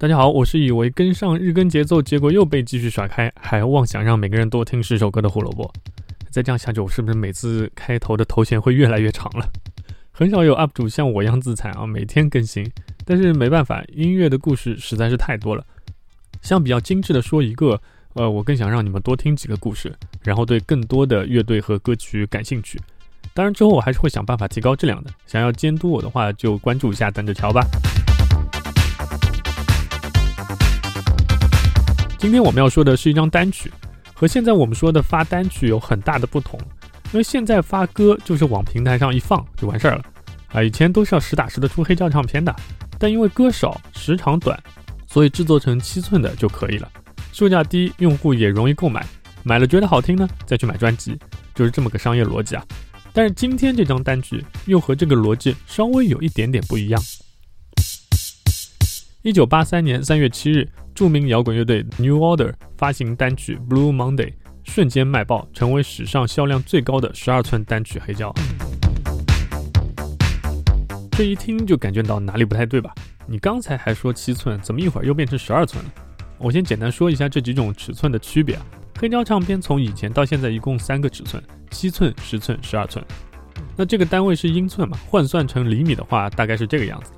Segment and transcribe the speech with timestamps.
[0.00, 5.70] 大家好，我是以为跟上日更节奏，结果又被继续甩开，还妄想让每个人多听十首歌的胡萝卜。
[6.30, 9.46] 再这样下去，我是不是每次开头的头衔会越来越长了？
[10.10, 12.66] 很少有 UP 主像我一样自残啊，每天更新。
[13.04, 15.62] 但是没办法，音乐的故事实在是太多了。
[16.40, 17.78] 相比较精致的说一个，
[18.14, 22.80] 呃，我更想让你们多听几个故事，然后对更多的乐队和歌曲感兴趣。
[23.34, 25.10] 当然之后我还是会想办法提高质量的。
[25.26, 27.60] 想要监督我的话，就关注一下，等着瞧吧。
[32.20, 33.72] 今天我们要说的是一张单曲，
[34.12, 36.60] 和现在我们说的发单曲有很大的不同。
[37.12, 40.04] 因为现在发歌就是往平台上一放就完事儿了，
[40.52, 42.54] 啊，以前都是要实打实的出黑胶唱片的，
[42.98, 44.62] 但因为歌少时长短，
[45.06, 46.86] 所以制作成七寸的就可以了，
[47.32, 49.02] 售价低，用户也容易购买，
[49.42, 51.18] 买了觉得好听呢，再去买专辑，
[51.54, 52.62] 就是这么个商业逻辑啊。
[53.14, 57.02] 但是今天这张单曲又和这个逻辑稍微有一点点不一样。
[59.22, 60.66] 一九八三年三月七日。
[60.94, 64.26] 著名摇滚乐队 New Order 发行单曲《Blue Monday》，
[64.64, 68.34] 瞬间卖爆，成为史上销量最高的十二寸单曲黑胶。
[71.12, 72.92] 这一听就感觉到哪里不太对吧？
[73.26, 75.90] 你刚才还说七寸，怎么一会儿又变成十二寸了？
[76.38, 78.66] 我先简单说一下这几种尺寸的区别啊。
[78.98, 83.02] 黑胶唱片从以前到现在一共三个尺寸：七寸、十寸、十二寸。
[83.76, 84.98] 那这个单位是英寸嘛？
[85.06, 87.12] 换算成厘米的话，大概是这个样子。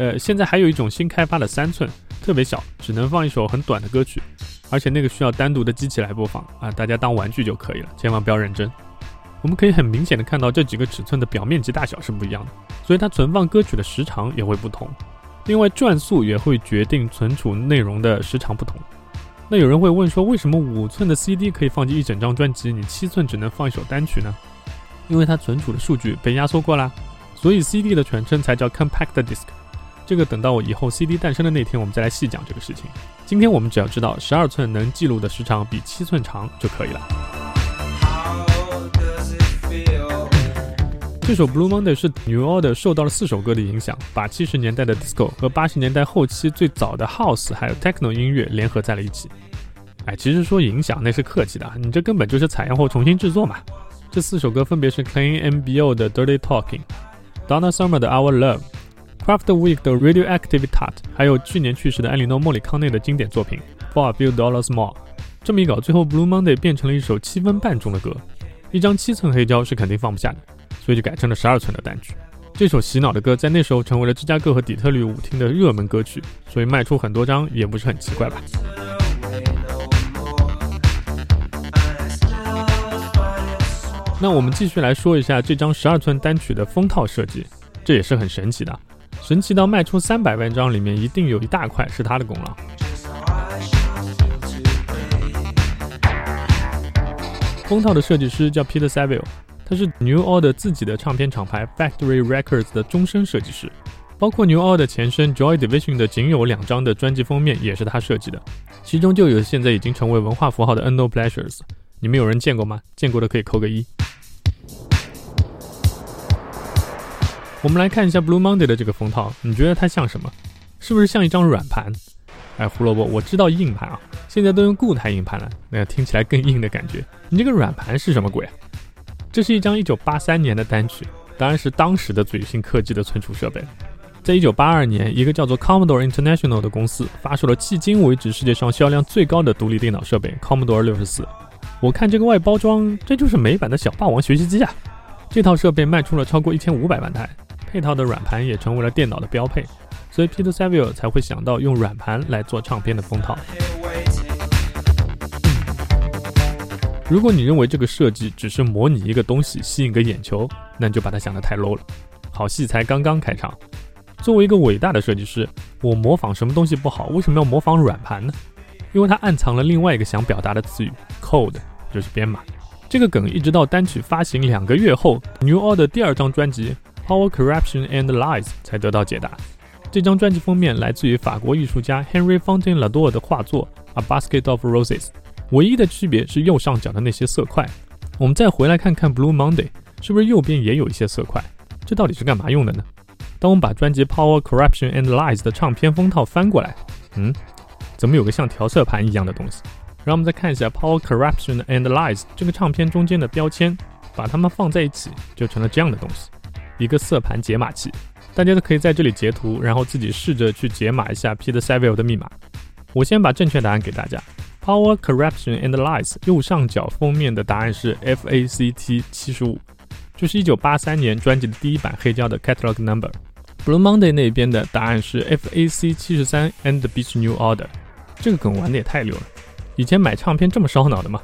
[0.00, 1.88] 呃，现在还有一种新开发的三寸。
[2.22, 4.22] 特别小，只能放一首很短的歌曲，
[4.70, 8.70] 而且那个需要单独的机器来播放啊，大家当玩具就可以了，千万不要认真。
[9.42, 12.50] 我们可以很明显的看到这几个尺寸的表面积大小是不一样的，
[12.86, 14.88] 所以它存放歌曲的时长也会不同。
[15.44, 18.76] 另外转速也会决定存储内容的时长不同。
[19.50, 24.34] 那有人会问说，为什么五寸的 CD 可以放进一整张专辑，你七寸只能放一首单曲呢？
[25.08, 26.90] 因为它存储的数据被压缩过啦，
[27.34, 29.44] 所以 CD 的全称才叫 Compact Disc。
[30.10, 32.86] 这个等到我以后 CD 诞生的那天，我们再来细讲这个事情。
[33.26, 37.00] 今天我们只要知道十二寸能记录的时长比七寸长就可以了。
[41.20, 49.30] 这首 Blue Monday 是 New Order 受到了四首歌的影响，把七十年代的 Disco 和八十年代后期最早的 House 还有 Techno 音乐联合在了一起。
[50.06, 53.58] 哎，其实说影响那是客气的，你这根本就是采样后重新制作嘛。
[54.10, 56.80] 这四首歌分别是 Clean MBO 的 Dirty Talking、
[57.46, 58.62] Donna Summer 的 Our Love。
[59.24, 63.60] Craft Week 的 Radioactive Tut，还有去年去世的艾莉诺·莫里康内的经典作品
[63.94, 64.94] For a Few Dollars More。
[65.42, 68.14] 这么一搞，最后 Blue Monday 变成了一首七分半钟的歌。
[68.72, 70.38] 一张七寸黑胶是肯定放不下的，
[70.84, 72.14] 所以就改成了十二寸的单曲。
[72.54, 78.42] 这首洗脑的歌在那时候成为了芝加哥和底特律舞厅的热门歌曲，所以卖出很多张也不是很奇怪吧。
[84.20, 87.46] 那我们继续来说一下这张十二寸单曲的封套设计，
[87.82, 88.78] 这也是很神奇的。
[89.22, 92.56] 神奇到卖出三百万张，里面一定有一大块是他的功劳。
[97.66, 99.22] 封套的设计师叫 Peter Saville，
[99.64, 103.70] 他是 New Order 自己的唱片厂牌 Factory Records 的终身设计师，
[104.18, 108.42] 包括 New Order 前身 Joy Division 的仅有两张的专辑封面也是他设计的，
[108.82, 111.60] 其中就有现在已经成为文化符号的 No Pleasures，
[112.00, 112.80] 你们有人见过吗？
[112.96, 113.86] 见过的可以扣个一。
[117.62, 120.32] 我们来看一下 Blue Monday 的这个封套，你觉得它像什么？
[120.78, 121.92] 是不是像一张软盘？
[122.56, 127.04] 哎，胡萝卜，我知道硬盘啊，现在都用固态硬盘了，那听起来更硬的感觉。
[127.28, 128.48] 你这个软盘是什么鬼？
[129.30, 131.06] 这是一张1983年的单曲，
[131.36, 133.62] 当然是当时的最新科技的存储设备。
[134.22, 141.24] 在1982年，一个叫做 Commodore International 的公司发售了迄今为止世界上销量最高的独立电脑设备 Commodore 64。
[141.80, 144.74] 我看这个外包装，这就是美版的小霸王学习机啊！
[145.28, 147.28] 这套设备卖出了超过1500万台。
[147.70, 149.64] 配套的软盘也成为了电脑的标配，
[150.10, 153.38] 所以 Peter Saville 才会想到用软盘来做唱片的封套。
[157.08, 160.48] 如果你认为这个设计只是模拟一个东西吸引个眼球，
[160.78, 161.82] 那你就把它想得太 low 了。
[162.32, 163.52] 好戏才刚刚开场。
[164.22, 165.48] 作为一个伟大的设计师，
[165.80, 167.06] 我模仿什么东西不好？
[167.06, 168.32] 为什么要模仿软盘呢？
[168.92, 170.92] 因为它暗藏了另外一个想表达的词语
[171.22, 171.56] ：code，
[171.92, 172.40] 就是编码。
[172.88, 176.76] 这个梗一直到单曲发行两个月后，New Order 第二张专辑。
[177.10, 179.32] Power, Corruption and Lies 才得到解答。
[179.90, 183.68] 这张专辑封面来自于法国艺术家 Henry Fontaine Latour 的画作
[184.00, 185.06] 《A Basket of Roses》，
[185.50, 187.68] 唯一的区别是右上角的那些色块。
[188.16, 189.66] 我们再回来看看 Blue Monday，
[190.00, 191.42] 是不是右边也有一些色块？
[191.84, 192.84] 这到底是干嘛用的呢？
[193.40, 196.76] 当我们把专辑《Power, Corruption and Lies》的唱片封套翻过来，
[197.16, 197.34] 嗯，
[197.96, 199.60] 怎么有个像调色盘一样的东西？
[200.04, 203.76] 让我们再看一下《Power, Corruption and Lies》这个唱片中间的标签，
[204.14, 206.30] 把它们放在一起，就成了这样的东西。
[206.80, 207.92] 一个色盘解码器，
[208.34, 212.28] 大家都可以在这里截图，然后自己试着去解码一下 Peter Saville 的密码。
[212.94, 214.20] 我先把正确答案给大家
[214.64, 216.16] ：Power Corruption and Lies。
[216.24, 219.58] 右上角封面的答案是 FACT 七十五，
[220.16, 223.12] 就是一九八三年专辑的第一版黑胶的 Catalog Number。
[223.64, 227.66] Blue Monday 那边的答案是 FAC 七十三 and the Beach New Order。
[228.16, 229.22] 这个梗玩的也太溜了！
[229.76, 231.20] 以前买唱片这么烧脑的吗？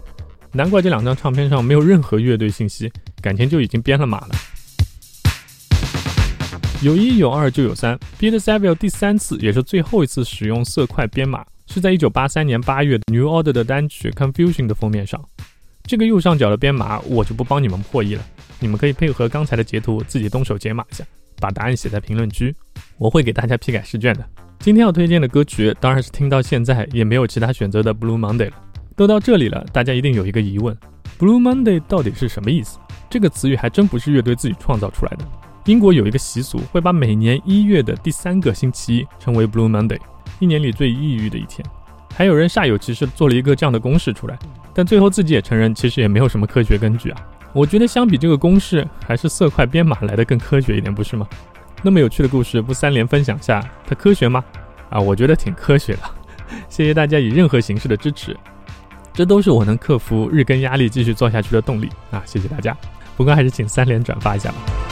[0.53, 4.29] 难怪这两张唱片上没有任何乐队信息，感情就已经编了码了。
[6.83, 15.23] 有一有二就有三，Peter Saville 第三次也是最后一次使用色块编码，是在一九八三年八月 New Order 的单曲 Confusion 的封面上。
[15.85, 18.23] 这个右上角的编码我就不帮你们破译了，
[18.61, 21.05] 你们可以配合刚才的截图自己动手解码一下，
[21.41, 22.55] 把答案写在评论区，
[22.99, 24.29] 我会给大家批改试卷的。
[24.59, 28.57] 今天要推荐的歌曲当然是听到现在也没有其他选择的 Blue Monday 了。
[28.95, 30.77] 都到这里了，大家一定有一个疑问
[31.19, 32.79] ：Blue Monday 到底是什么意思？
[33.09, 35.25] 这个词语还真不是乐队自己创造出来的。
[35.67, 39.99] 英国有一个习俗，会把每年一月的第三个星期一称为 Blue Monday，
[40.39, 41.67] 一年里最抑郁的一天。
[42.15, 44.39] 还有人煞有其事做了一个这样的公式出来，
[44.73, 47.21] 但最后自己也承认，其实也没有什么科学根据啊。
[47.53, 51.27] 我觉得相比这个公式，还是色块编码来的更科学一点，不是吗？
[51.83, 54.45] 那么有趣的故事，不三连分享下，它科学吗？
[54.89, 56.01] 啊，我觉得挺科学的。
[56.71, 58.37] 谢谢大家以任何形式的支持。
[59.13, 62.23] 这都是我能克服日更压力继续做下去的动力啊！
[62.25, 62.77] 谢谢大家，
[63.17, 64.86] 不过还是请三连转发一下吧。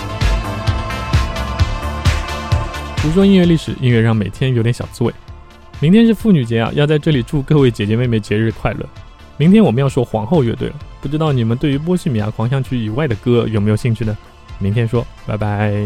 [3.05, 5.13] 胡说音乐历史，音乐让每天有点小滋味。
[5.79, 8.89] 明天是妇女节啊，要在这里祝各位姐姐妹妹节日快乐。
[9.37, 14.17] 明天我们要说皇后乐队了，不知道你们对于波西米亚狂想曲以外的歌有没有兴趣呢？
[14.59, 15.85] 明天说，拜拜。